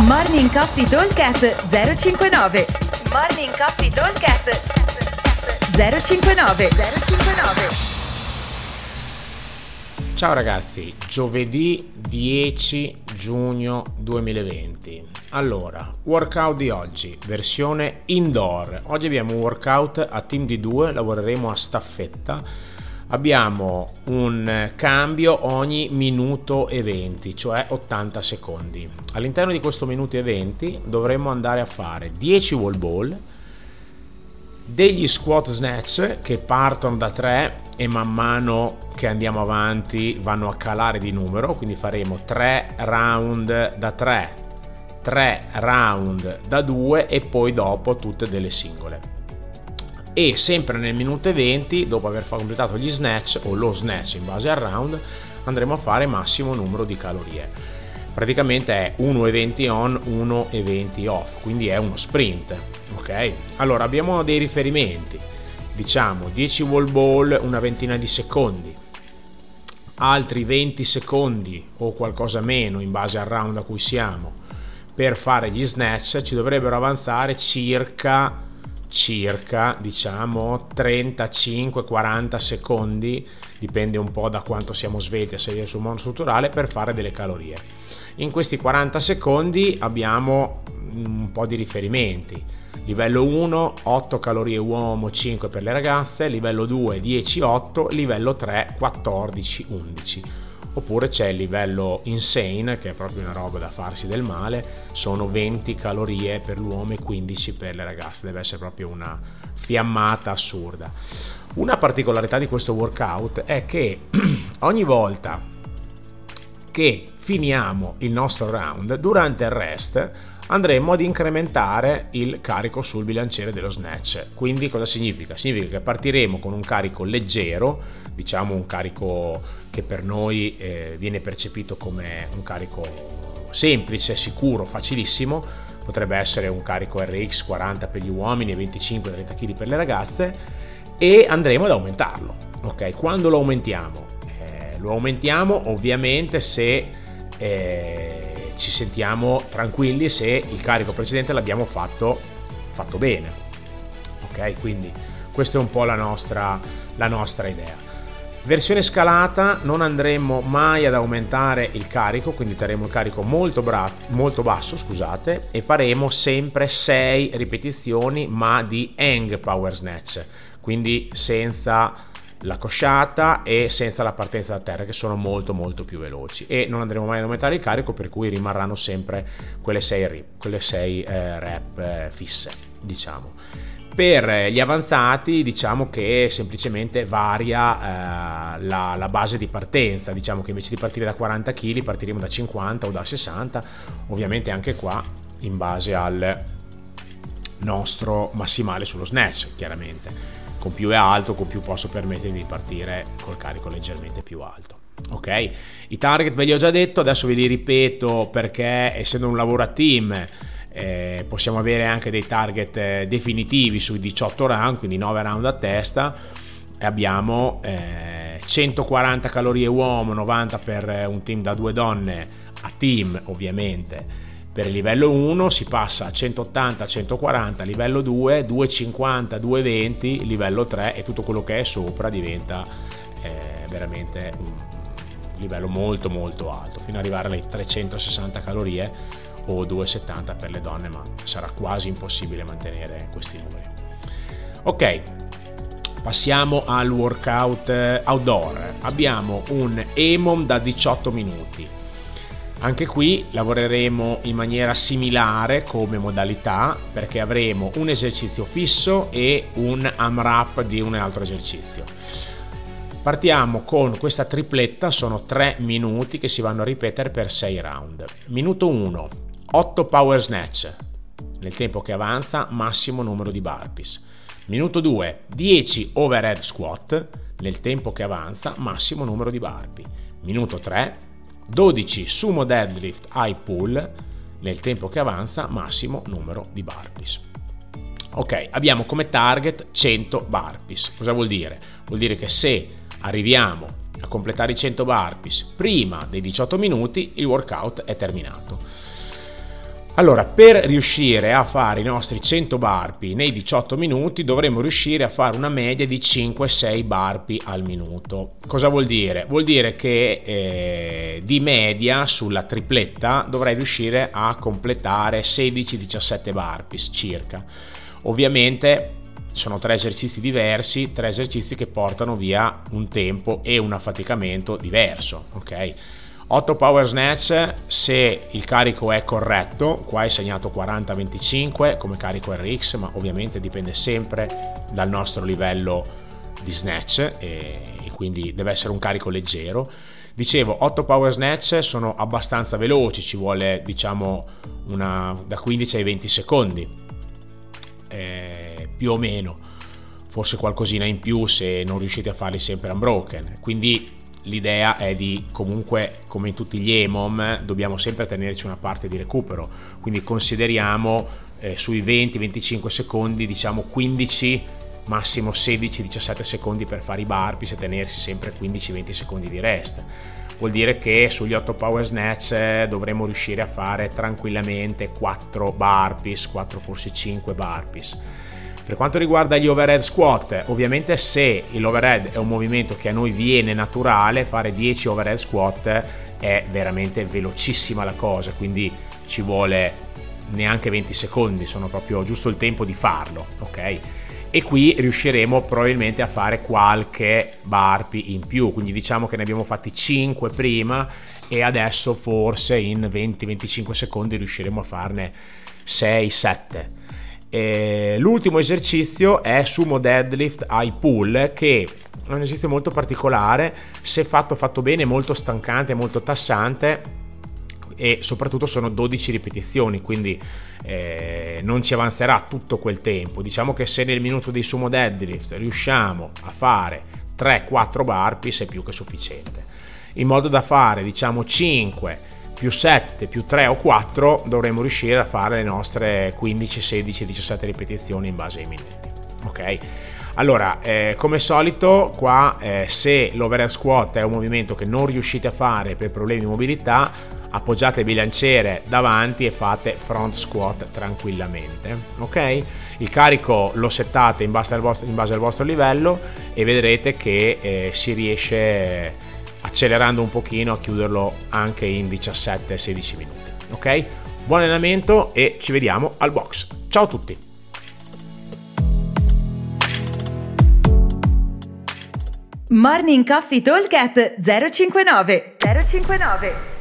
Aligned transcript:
Morning 0.00 0.50
Coffee 0.50 0.88
Talkcast 0.88 1.68
059 1.68 2.66
Morning 3.12 3.54
Coffee 3.54 3.90
Talkcast 3.90 4.48
059 5.76 6.68
059 6.70 7.68
Ciao 10.14 10.32
ragazzi, 10.32 10.94
giovedì 11.06 11.92
10 11.94 13.02
giugno 13.14 13.84
2020. 13.98 15.08
Allora, 15.30 15.90
workout 16.04 16.56
di 16.56 16.70
oggi, 16.70 17.18
versione 17.26 17.98
indoor. 18.06 18.80
Oggi 18.86 19.06
abbiamo 19.06 19.34
un 19.34 19.40
workout 19.40 20.06
a 20.08 20.22
team 20.22 20.46
di 20.46 20.58
due, 20.58 20.92
lavoreremo 20.92 21.50
a 21.50 21.56
staffetta 21.56 22.42
abbiamo 23.12 23.88
un 24.04 24.70
cambio 24.74 25.46
ogni 25.46 25.88
minuto 25.92 26.68
e 26.68 26.82
20, 26.82 27.36
cioè 27.36 27.66
80 27.68 28.22
secondi. 28.22 28.90
All'interno 29.12 29.52
di 29.52 29.60
questo 29.60 29.86
minuto 29.86 30.16
e 30.16 30.22
20 30.22 30.82
dovremo 30.84 31.30
andare 31.30 31.60
a 31.60 31.66
fare 31.66 32.10
10 32.18 32.54
wall 32.54 32.78
ball, 32.78 33.18
degli 34.64 35.06
squat 35.06 35.50
snatch 35.50 36.20
che 36.22 36.38
partono 36.38 36.96
da 36.96 37.10
3 37.10 37.56
e 37.76 37.86
man 37.88 38.10
mano 38.10 38.78
che 38.94 39.06
andiamo 39.06 39.42
avanti 39.42 40.18
vanno 40.22 40.48
a 40.48 40.54
calare 40.54 40.98
di 40.98 41.10
numero, 41.10 41.54
quindi 41.54 41.76
faremo 41.76 42.20
3 42.24 42.76
round 42.78 43.76
da 43.76 43.90
3, 43.90 44.34
3 45.02 45.46
round 45.52 46.40
da 46.48 46.62
2 46.62 47.06
e 47.08 47.20
poi 47.20 47.52
dopo 47.52 47.96
tutte 47.96 48.28
delle 48.28 48.50
singole 48.50 49.11
e 50.14 50.36
sempre 50.36 50.78
nel 50.78 50.94
minuto 50.94 51.28
e 51.28 51.32
20 51.32 51.86
dopo 51.86 52.08
aver 52.08 52.24
completato 52.28 52.76
gli 52.76 52.90
snatch 52.90 53.40
o 53.44 53.54
lo 53.54 53.72
snatch 53.72 54.14
in 54.14 54.24
base 54.24 54.48
al 54.48 54.56
round 54.56 55.00
andremo 55.44 55.74
a 55.74 55.78
fare 55.78 56.06
massimo 56.06 56.54
numero 56.54 56.84
di 56.84 56.96
calorie. 56.96 57.50
Praticamente 58.12 58.72
è 58.72 58.94
1,20 58.98 59.70
on 59.70 60.00
1,20 60.04 61.08
off 61.08 61.40
quindi 61.40 61.68
è 61.68 61.76
uno 61.78 61.96
sprint 61.96 62.54
ok? 62.96 63.32
Allora 63.56 63.84
abbiamo 63.84 64.22
dei 64.22 64.38
riferimenti. 64.38 65.18
Diciamo 65.74 66.28
10 66.28 66.62
wall 66.64 66.90
ball 66.90 67.38
una 67.40 67.58
ventina 67.58 67.96
di 67.96 68.06
secondi. 68.06 68.74
Altri 69.96 70.44
20 70.44 70.84
secondi 70.84 71.64
o 71.78 71.92
qualcosa 71.92 72.40
meno 72.40 72.80
in 72.80 72.90
base 72.90 73.18
al 73.18 73.26
round 73.26 73.56
a 73.56 73.62
cui 73.62 73.78
siamo. 73.78 74.32
Per 74.94 75.16
fare 75.16 75.50
gli 75.50 75.64
snatch 75.64 76.22
ci 76.22 76.34
dovrebbero 76.34 76.76
avanzare 76.76 77.36
circa 77.36 78.50
circa 78.92 79.74
diciamo 79.80 80.68
35-40 80.74 82.36
secondi 82.36 83.26
dipende 83.58 83.96
un 83.96 84.12
po' 84.12 84.28
da 84.28 84.42
quanto 84.42 84.74
siamo 84.74 85.00
svelti 85.00 85.34
a 85.34 85.38
sedere 85.38 85.66
sul 85.66 85.80
mondo 85.80 85.98
strutturale 85.98 86.50
per 86.50 86.68
fare 86.68 86.92
delle 86.92 87.10
calorie. 87.10 87.56
In 88.16 88.30
questi 88.30 88.58
40 88.58 89.00
secondi 89.00 89.78
abbiamo 89.80 90.62
un 90.94 91.32
po' 91.32 91.46
di 91.46 91.56
riferimenti. 91.56 92.40
Livello 92.84 93.26
1 93.26 93.74
8 93.84 94.18
calorie 94.18 94.58
uomo 94.58 95.10
5 95.10 95.48
per 95.48 95.62
le 95.62 95.72
ragazze. 95.72 96.28
Livello 96.28 96.66
2 96.66 97.00
10 97.00 97.40
8 97.40 97.88
livello 97.92 98.34
3 98.34 98.74
14 98.78 99.66
11 99.70 100.22
oppure 100.74 101.08
c'è 101.08 101.28
il 101.28 101.36
livello 101.36 102.00
insane 102.04 102.78
che 102.78 102.90
è 102.90 102.92
proprio 102.94 103.22
una 103.22 103.32
roba 103.32 103.58
da 103.58 103.68
farsi 103.68 104.06
del 104.06 104.22
male 104.22 104.64
sono 104.92 105.28
20 105.28 105.74
calorie 105.74 106.40
per 106.40 106.58
l'uomo 106.58 106.92
e 106.92 106.98
15 107.02 107.52
per 107.54 107.74
le 107.74 107.84
ragazze 107.84 108.26
deve 108.26 108.40
essere 108.40 108.58
proprio 108.58 108.88
una 108.88 109.18
fiammata 109.58 110.30
assurda. 110.30 110.90
Una 111.54 111.76
particolarità 111.76 112.38
di 112.38 112.46
questo 112.46 112.72
workout 112.72 113.42
è 113.42 113.64
che 113.64 114.08
ogni 114.60 114.84
volta 114.84 115.40
che 116.70 117.04
finiamo 117.16 117.96
il 117.98 118.12
nostro 118.12 118.50
round 118.50 118.94
durante 118.96 119.44
il 119.44 119.50
rest 119.50 120.10
andremo 120.52 120.92
ad 120.92 121.00
incrementare 121.00 122.08
il 122.10 122.40
carico 122.42 122.82
sul 122.82 123.04
bilanciere 123.04 123.52
dello 123.52 123.70
snatch. 123.70 124.34
Quindi 124.34 124.68
cosa 124.68 124.84
significa? 124.84 125.34
Significa 125.34 125.78
che 125.78 125.80
partiremo 125.80 126.38
con 126.38 126.52
un 126.52 126.60
carico 126.60 127.04
leggero, 127.04 127.82
diciamo 128.14 128.52
un 128.52 128.66
carico 128.66 129.42
che 129.70 129.82
per 129.82 130.02
noi 130.02 130.56
eh, 130.58 130.96
viene 130.98 131.20
percepito 131.20 131.76
come 131.76 132.28
un 132.34 132.42
carico 132.42 132.86
semplice, 133.50 134.14
sicuro, 134.14 134.64
facilissimo, 134.64 135.42
potrebbe 135.84 136.16
essere 136.16 136.48
un 136.48 136.62
carico 136.62 137.02
RX 137.02 137.44
40 137.44 137.86
per 137.86 138.02
gli 138.02 138.10
uomini 138.10 138.52
e 138.52 138.56
25-30 138.56 139.34
kg 139.34 139.54
per 139.56 139.68
le 139.68 139.76
ragazze 139.76 140.34
e 140.98 141.26
andremo 141.28 141.64
ad 141.64 141.70
aumentarlo. 141.70 142.36
Ok, 142.64 142.94
quando 142.94 143.30
lo 143.30 143.38
aumentiamo? 143.38 144.04
Eh, 144.38 144.78
lo 144.78 144.90
aumentiamo 144.90 145.70
ovviamente 145.70 146.40
se 146.40 146.88
eh, 147.38 148.31
ci 148.62 148.70
sentiamo 148.70 149.42
tranquilli 149.50 150.08
se 150.08 150.40
il 150.48 150.60
carico 150.60 150.92
precedente 150.92 151.32
l'abbiamo 151.32 151.64
fatto, 151.64 152.20
fatto 152.70 152.96
bene. 152.96 153.30
Ok, 154.30 154.60
quindi 154.60 154.90
questa 155.32 155.58
è 155.58 155.60
un 155.60 155.68
po' 155.68 155.84
la 155.84 155.96
nostra, 155.96 156.58
la 156.96 157.08
nostra 157.08 157.48
idea. 157.48 157.90
Versione 158.44 158.82
scalata 158.82 159.58
non 159.62 159.80
andremo 159.80 160.40
mai 160.40 160.86
ad 160.86 160.94
aumentare 160.94 161.68
il 161.72 161.88
carico, 161.88 162.30
quindi 162.30 162.54
terremo 162.54 162.84
il 162.84 162.90
carico 162.90 163.22
molto, 163.22 163.62
bra- 163.62 163.90
molto 164.08 164.42
basso, 164.42 164.76
scusate, 164.76 165.48
e 165.50 165.60
faremo 165.60 166.08
sempre 166.08 166.68
6 166.68 167.32
ripetizioni 167.34 168.26
ma 168.28 168.62
di 168.62 168.94
hang 168.96 169.38
power 169.38 169.74
snatch, 169.74 170.24
quindi 170.60 171.10
senza 171.12 172.10
la 172.42 172.56
cosciata 172.56 173.42
e 173.42 173.68
senza 173.68 174.02
la 174.02 174.12
partenza 174.12 174.54
da 174.54 174.62
terra 174.62 174.84
che 174.84 174.92
sono 174.92 175.16
molto 175.16 175.54
molto 175.54 175.84
più 175.84 175.98
veloci. 175.98 176.46
E 176.46 176.66
non 176.68 176.80
andremo 176.80 177.04
mai 177.04 177.18
ad 177.18 177.24
aumentare 177.24 177.56
il 177.56 177.60
carico 177.60 177.92
per 177.92 178.08
cui 178.08 178.28
rimarranno 178.28 178.74
sempre 178.74 179.26
quelle 179.60 179.80
6 179.80 180.06
rep, 180.06 180.24
quelle 180.38 180.60
6 180.60 181.02
eh, 181.02 181.38
rep 181.40 181.78
eh, 181.78 182.10
fisse 182.10 182.50
diciamo. 182.82 183.34
Per 183.94 184.48
gli 184.50 184.58
avanzati 184.58 185.42
diciamo 185.42 185.90
che 185.90 186.28
semplicemente 186.30 187.04
varia 187.04 188.56
eh, 188.56 188.62
la, 188.62 188.94
la, 188.96 189.08
base 189.08 189.36
di 189.36 189.46
partenza. 189.46 190.12
Diciamo 190.12 190.42
che 190.42 190.50
invece 190.50 190.70
di 190.70 190.80
partire 190.80 191.04
da 191.04 191.12
40 191.12 191.52
kg 191.52 191.84
partiremo 191.84 192.18
da 192.18 192.28
50 192.28 192.86
o 192.86 192.90
da 192.90 193.04
60 193.04 193.62
ovviamente 194.08 194.50
anche 194.50 194.74
qua 194.74 195.02
in 195.40 195.56
base 195.56 195.94
al 195.94 196.42
nostro 197.58 198.30
massimale 198.32 198.84
sullo 198.84 199.04
snatch 199.04 199.54
chiaramente 199.54 200.41
con 200.62 200.72
più 200.72 200.90
è 200.90 200.94
alto, 200.94 201.34
con 201.34 201.48
più 201.48 201.60
posso 201.60 201.88
permettermi 201.88 202.38
di 202.38 202.44
partire 202.46 203.04
col 203.24 203.36
carico 203.36 203.68
leggermente 203.68 204.22
più 204.22 204.42
alto. 204.42 204.78
Ok, 205.10 205.46
i 205.88 205.98
target 205.98 206.34
ve 206.34 206.44
li 206.44 206.52
ho 206.52 206.56
già 206.56 206.70
detto, 206.70 207.00
adesso 207.00 207.26
ve 207.26 207.34
li 207.34 207.48
ripeto 207.48 208.28
perché 208.30 208.94
essendo 208.94 209.26
un 209.26 209.34
lavoro 209.34 209.64
a 209.64 209.66
team 209.66 210.28
eh, 210.70 211.24
possiamo 211.28 211.58
avere 211.58 211.84
anche 211.84 212.10
dei 212.10 212.24
target 212.24 212.76
eh, 212.76 213.06
definitivi 213.08 213.80
sui 213.80 213.98
18 213.98 214.46
round, 214.46 214.78
quindi 214.78 214.98
9 214.98 215.22
round 215.22 215.44
a 215.46 215.52
testa. 215.54 216.14
Abbiamo 216.78 217.60
eh, 217.64 218.40
140 218.44 219.28
calorie 219.30 219.66
uomo, 219.66 220.12
90 220.12 220.58
per 220.58 221.06
un 221.08 221.24
team 221.24 221.42
da 221.42 221.54
due 221.54 221.72
donne 221.72 222.24
a 222.60 222.70
team 222.78 223.20
ovviamente 223.24 224.30
per 224.52 224.66
il 224.66 224.72
livello 224.72 225.10
1 225.10 225.48
si 225.48 225.64
passa 225.64 226.06
a 226.06 226.12
180, 226.12 226.86
140, 226.86 227.64
livello 227.64 228.02
2, 228.02 228.44
250, 228.44 229.38
220, 229.38 230.26
livello 230.26 230.66
3 230.66 230.94
e 230.94 231.02
tutto 231.02 231.22
quello 231.22 231.42
che 231.42 231.60
è 231.60 231.64
sopra 231.64 232.10
diventa 232.10 232.62
eh, 233.22 233.64
veramente 233.70 234.30
un 234.38 234.52
livello 235.38 235.68
molto 235.68 236.10
molto 236.10 236.50
alto, 236.50 236.80
fino 236.84 236.98
ad 236.98 237.04
arrivare 237.04 237.28
alle 237.28 237.40
360 237.40 238.42
calorie 238.42 238.92
o 239.46 239.64
270 239.64 240.34
per 240.34 240.50
le 240.50 240.60
donne, 240.60 240.90
ma 240.90 241.02
sarà 241.24 241.50
quasi 241.50 241.88
impossibile 241.88 242.44
mantenere 242.44 243.08
questi 243.10 243.38
numeri. 243.38 243.68
Ok, 244.64 245.02
passiamo 246.02 246.64
al 246.66 246.90
workout 246.90 247.70
eh, 247.70 248.02
outdoor. 248.04 248.74
Abbiamo 248.82 249.42
un 249.48 249.82
EMOM 249.94 250.44
da 250.44 250.58
18 250.58 251.10
minuti 251.10 251.80
anche 252.62 252.86
qui 252.86 253.26
lavoreremo 253.32 254.20
in 254.22 254.36
maniera 254.36 254.72
similare 254.74 255.64
come 255.64 255.98
modalità 255.98 256.76
perché 256.92 257.18
avremo 257.18 257.72
un 257.76 257.88
esercizio 257.88 258.44
fisso 258.44 259.10
e 259.10 259.48
un 259.54 259.92
AMRAP 259.94 260.62
di 260.62 260.80
un 260.80 260.94
altro 260.94 261.24
esercizio. 261.24 261.84
Partiamo 263.02 263.62
con 263.62 263.98
questa 263.98 264.24
tripletta, 264.24 264.92
sono 264.92 265.24
3 265.24 265.56
minuti 265.62 266.18
che 266.18 266.28
si 266.28 266.40
vanno 266.40 266.62
a 266.62 266.64
ripetere 266.64 267.10
per 267.10 267.32
6 267.32 267.60
round. 267.60 268.04
Minuto 268.28 268.68
1, 268.68 269.08
8 269.50 269.84
power 269.84 270.22
snatch, 270.22 270.72
nel 271.40 271.56
tempo 271.56 271.82
che 271.82 271.90
avanza 271.90 272.46
massimo 272.52 273.02
numero 273.02 273.32
di 273.32 273.40
burpees. 273.40 274.04
Minuto 274.46 274.78
2, 274.78 275.22
10 275.34 275.90
overhead 275.94 276.38
squat, 276.38 277.08
nel 277.40 277.60
tempo 277.60 277.90
che 277.90 278.04
avanza 278.04 278.54
massimo 278.58 279.04
numero 279.04 279.30
di 279.30 279.40
burpee. 279.40 279.86
Minuto 280.20 280.60
3, 280.60 281.10
12 281.46 282.08
sumo 282.08 282.44
deadlift 282.44 283.08
high 283.14 283.36
pull 283.42 283.90
nel 284.40 284.60
tempo 284.60 284.88
che 284.88 284.98
avanza 284.98 285.46
massimo 285.48 286.02
numero 286.06 286.44
di 286.52 286.62
burpees. 286.62 287.20
Ok, 288.14 288.48
abbiamo 288.50 288.84
come 288.84 289.06
target 289.06 289.68
100 289.70 290.26
burpees. 290.28 290.94
Cosa 290.96 291.12
vuol 291.12 291.26
dire? 291.26 291.58
Vuol 291.86 291.98
dire 291.98 292.16
che 292.16 292.28
se 292.28 292.70
arriviamo 293.00 293.66
a 294.00 294.06
completare 294.06 294.52
i 294.52 294.56
100 294.56 294.84
burpees 294.84 295.44
prima 295.56 296.06
dei 296.08 296.20
18 296.20 296.58
minuti, 296.58 297.12
il 297.14 297.24
workout 297.24 297.84
è 297.84 297.96
terminato. 297.96 298.58
Allora, 299.96 300.24
per 300.24 300.56
riuscire 300.64 301.34
a 301.34 301.44
fare 301.44 301.80
i 301.80 301.84
nostri 301.84 302.18
100 302.18 302.56
barpi 302.56 303.14
nei 303.14 303.30
18 303.30 303.76
minuti 303.76 304.24
dovremmo 304.24 304.62
riuscire 304.62 305.04
a 305.04 305.10
fare 305.10 305.36
una 305.36 305.50
media 305.50 305.86
di 305.86 305.98
5-6 305.98 306.82
barpi 306.82 307.38
al 307.44 307.62
minuto. 307.62 308.36
Cosa 308.46 308.68
vuol 308.68 308.86
dire? 308.86 309.26
Vuol 309.28 309.44
dire 309.44 309.74
che 309.74 310.22
eh, 310.24 311.20
di 311.22 311.40
media 311.40 312.06
sulla 312.06 312.42
tripletta 312.44 313.26
dovrei 313.28 313.54
riuscire 313.54 314.08
a 314.10 314.34
completare 314.40 315.20
16-17 315.20 316.32
barpi 316.32 316.78
circa. 316.78 317.44
Ovviamente 318.04 318.94
sono 319.34 319.58
tre 319.58 319.74
esercizi 319.74 320.22
diversi, 320.22 320.92
tre 320.94 321.08
esercizi 321.08 321.54
che 321.54 321.66
portano 321.66 322.14
via 322.14 322.62
un 322.70 322.88
tempo 322.88 323.42
e 323.44 323.58
un 323.58 323.72
affaticamento 323.72 324.56
diverso, 324.56 325.26
ok? 325.32 325.74
8 326.26 326.54
power 326.56 326.86
snatch 326.86 327.54
se 327.66 328.28
il 328.30 328.44
carico 328.44 328.90
è 328.90 329.04
corretto, 329.04 329.82
qua 329.86 330.04
è 330.04 330.08
segnato 330.08 330.50
40-25 330.54 331.76
come 331.76 331.96
carico 331.96 332.32
RX, 332.32 332.76
ma 332.76 332.90
ovviamente 332.94 333.38
dipende 333.40 333.74
sempre 333.74 334.54
dal 334.72 334.88
nostro 334.88 335.24
livello 335.24 335.84
di 336.42 336.50
snatch 336.50 337.12
e, 337.18 337.60
quindi 337.94 338.34
deve 338.34 338.50
essere 338.50 338.72
un 338.72 338.78
carico 338.78 339.10
leggero. 339.10 339.70
Dicevo, 340.14 340.56
8 340.64 340.84
power 340.84 341.12
snatch 341.12 341.62
sono 341.62 341.94
abbastanza 341.94 342.56
veloci, 342.56 343.00
ci 343.00 343.16
vuole 343.16 343.62
diciamo 343.64 344.26
una, 344.66 345.22
da 345.26 345.38
15 345.38 345.76
ai 345.76 345.82
20 345.82 346.08
secondi, 346.08 346.68
eh, 347.88 348.68
più 348.76 348.92
o 348.92 348.98
meno, 348.98 349.38
forse 350.10 350.36
qualcosina 350.36 350.84
in 350.84 350.98
più 350.98 351.26
se 351.26 351.62
non 351.64 351.78
riuscite 351.78 352.10
a 352.10 352.14
farli 352.14 352.38
sempre 352.38 352.72
unbroken. 352.72 353.38
Quindi 353.40 354.00
l'idea 354.24 354.76
è 354.76 354.94
di 354.94 355.24
comunque 355.32 355.98
come 356.08 356.28
in 356.28 356.34
tutti 356.34 356.58
gli 356.58 356.72
EMOM 356.72 357.40
dobbiamo 357.40 357.76
sempre 357.76 358.06
tenerci 358.06 358.46
una 358.46 358.56
parte 358.56 358.88
di 358.88 358.96
recupero. 358.96 359.48
Quindi 359.80 360.02
consideriamo 360.02 361.06
eh, 361.40 361.56
sui 361.56 361.82
20-25 361.82 362.66
secondi 362.68 363.26
diciamo 363.26 363.62
15 363.62 364.42
massimo 364.84 365.30
16-17 365.30 366.22
secondi 366.22 366.64
per 366.64 366.82
fare 366.82 367.02
i 367.02 367.04
burpees 367.04 367.52
e 367.52 367.56
tenersi 367.56 368.00
sempre 368.00 368.32
15-20 368.38 368.90
secondi 368.90 369.28
di 369.28 369.40
rest. 369.40 369.84
Vuol 370.38 370.50
dire 370.50 370.78
che 370.78 371.08
sugli 371.10 371.34
8 371.34 371.54
power 371.54 371.84
snatch 371.84 372.32
eh, 372.32 372.66
dovremo 372.68 373.04
riuscire 373.04 373.42
a 373.42 373.46
fare 373.46 373.88
tranquillamente 373.88 374.90
4 374.90 375.52
burpees 375.52 376.26
4 376.28 376.58
forse 376.58 376.92
5 376.92 377.32
burpees 377.34 377.98
per 378.64 378.76
quanto 378.76 378.98
riguarda 378.98 379.36
gli 379.36 379.48
overhead 379.48 379.80
squat, 379.80 380.44
ovviamente 380.46 380.96
se 380.96 381.44
l'overhead 381.50 382.12
è 382.12 382.16
un 382.16 382.28
movimento 382.28 382.76
che 382.76 382.90
a 382.90 382.92
noi 382.92 383.10
viene 383.10 383.54
naturale, 383.54 384.24
fare 384.24 384.50
10 384.50 384.88
overhead 384.88 385.16
squat 385.16 385.86
è 386.20 386.44
veramente 386.50 387.04
velocissima 387.04 387.82
la 387.82 387.94
cosa, 387.94 388.32
quindi 388.32 388.70
ci 389.06 389.20
vuole 389.20 389.90
neanche 390.30 390.70
20 390.70 390.92
secondi, 390.92 391.44
sono 391.44 391.66
proprio 391.66 392.04
giusto 392.04 392.28
il 392.28 392.36
tempo 392.36 392.64
di 392.64 392.72
farlo, 392.72 393.26
ok? 393.40 393.78
E 394.30 394.42
qui 394.42 394.74
riusciremo 394.78 395.42
probabilmente 395.42 396.00
a 396.00 396.06
fare 396.06 396.40
qualche 396.40 397.34
burpee 397.42 398.00
in 398.06 398.24
più, 398.26 398.52
quindi 398.52 398.72
diciamo 398.72 399.08
che 399.08 399.16
ne 399.16 399.22
abbiamo 399.22 399.44
fatti 399.44 399.74
5 399.74 400.30
prima 400.30 400.88
e 401.26 401.42
adesso 401.42 401.94
forse 401.94 402.56
in 402.56 402.88
20-25 402.90 403.72
secondi 403.72 404.16
riusciremo 404.16 404.60
a 404.60 404.62
farne 404.62 405.12
6-7 405.66 406.81
e 407.34 407.96
l'ultimo 407.98 408.38
esercizio 408.38 409.22
è 409.22 409.42
sumo 409.46 409.78
deadlift 409.78 410.44
ai 410.46 410.70
pull 410.78 411.32
che 411.32 411.66
è 412.06 412.12
un 412.12 412.16
esercizio 412.16 412.50
molto 412.50 412.68
particolare, 412.68 413.54
se 413.80 414.04
fatto 414.04 414.34
fatto 414.34 414.60
bene, 414.60 414.84
molto 414.84 415.14
stancante, 415.14 415.72
molto 415.72 416.02
tassante 416.02 416.82
e 417.74 418.00
soprattutto 418.02 418.44
sono 418.44 418.68
12 418.68 419.12
ripetizioni, 419.12 419.80
quindi 419.80 420.20
eh, 420.62 421.40
non 421.42 421.62
ci 421.62 421.72
avanzerà 421.72 422.22
tutto 422.28 422.58
quel 422.58 422.82
tempo. 422.82 423.22
Diciamo 423.22 423.54
che 423.54 423.64
se 423.64 423.84
nel 423.84 424.02
minuto 424.02 424.30
di 424.30 424.42
sumo 424.42 424.68
deadlift 424.68 425.32
riusciamo 425.32 426.10
a 426.24 426.30
fare 426.32 426.82
3-4 427.16 427.82
burpees 427.82 428.42
è 428.42 428.44
più 428.44 428.62
che 428.62 428.72
sufficiente. 428.72 429.42
In 429.94 430.06
modo 430.06 430.28
da 430.28 430.42
fare 430.42 430.82
diciamo 430.82 431.24
5 431.24 431.98
più 432.42 432.50
7 432.50 433.06
più 433.06 433.24
3 433.24 433.46
o 433.46 433.54
4 433.54 434.24
dovremo 434.26 434.62
riuscire 434.62 434.98
a 434.98 435.04
fare 435.04 435.36
le 435.36 435.44
nostre 435.44 436.12
15, 436.16 436.60
16, 436.60 437.06
17 437.06 437.46
ripetizioni 437.46 438.08
in 438.08 438.16
base 438.16 438.40
ai 438.40 438.46
minuti. 438.46 438.88
Ok? 439.26 439.58
Allora, 440.14 440.58
eh, 440.60 440.96
come 440.98 441.20
solito, 441.20 441.92
qua 441.96 442.36
eh, 442.40 442.64
se 442.66 443.12
l'overhead 443.14 443.48
squat 443.48 443.96
è 443.98 444.02
un 444.02 444.10
movimento 444.10 444.56
che 444.56 444.64
non 444.64 444.86
riuscite 444.86 445.28
a 445.28 445.30
fare 445.30 445.76
per 445.76 445.92
problemi 445.92 446.18
di 446.18 446.26
mobilità, 446.26 446.90
appoggiate 447.30 447.78
il 447.78 447.86
bilanciere 447.86 448.62
davanti 448.66 449.24
e 449.24 449.30
fate 449.30 449.76
front 449.78 450.16
squat 450.16 450.68
tranquillamente. 450.68 451.80
Ok? 452.00 452.42
Il 452.78 452.90
carico 452.90 453.52
lo 453.54 453.68
settate 453.68 454.24
in 454.24 454.32
base 454.32 454.54
al 454.54 454.60
vostro, 454.60 454.90
base 454.90 455.14
al 455.14 455.20
vostro 455.20 455.44
livello 455.44 455.96
e 456.34 456.44
vedrete 456.44 456.96
che 456.96 457.38
eh, 457.40 457.70
si 457.72 457.92
riesce 457.92 459.10
accelerando 459.42 460.02
un 460.02 460.10
pochino 460.10 460.52
a 460.52 460.58
chiuderlo 460.58 461.14
anche 461.28 461.66
in 461.66 461.88
17-16 461.88 462.96
minuti. 462.96 463.20
Ok? 463.50 463.84
Buon 464.24 464.40
allenamento 464.40 465.12
e 465.14 465.36
ci 465.40 465.52
vediamo 465.52 465.94
al 465.98 466.10
box. 466.10 466.46
Ciao 466.68 466.84
a 466.84 466.88
tutti! 466.88 467.30
Morning 472.48 473.06
Coffee 473.06 473.40
Talk 473.40 473.74
059 474.20 475.36
059 475.38 476.51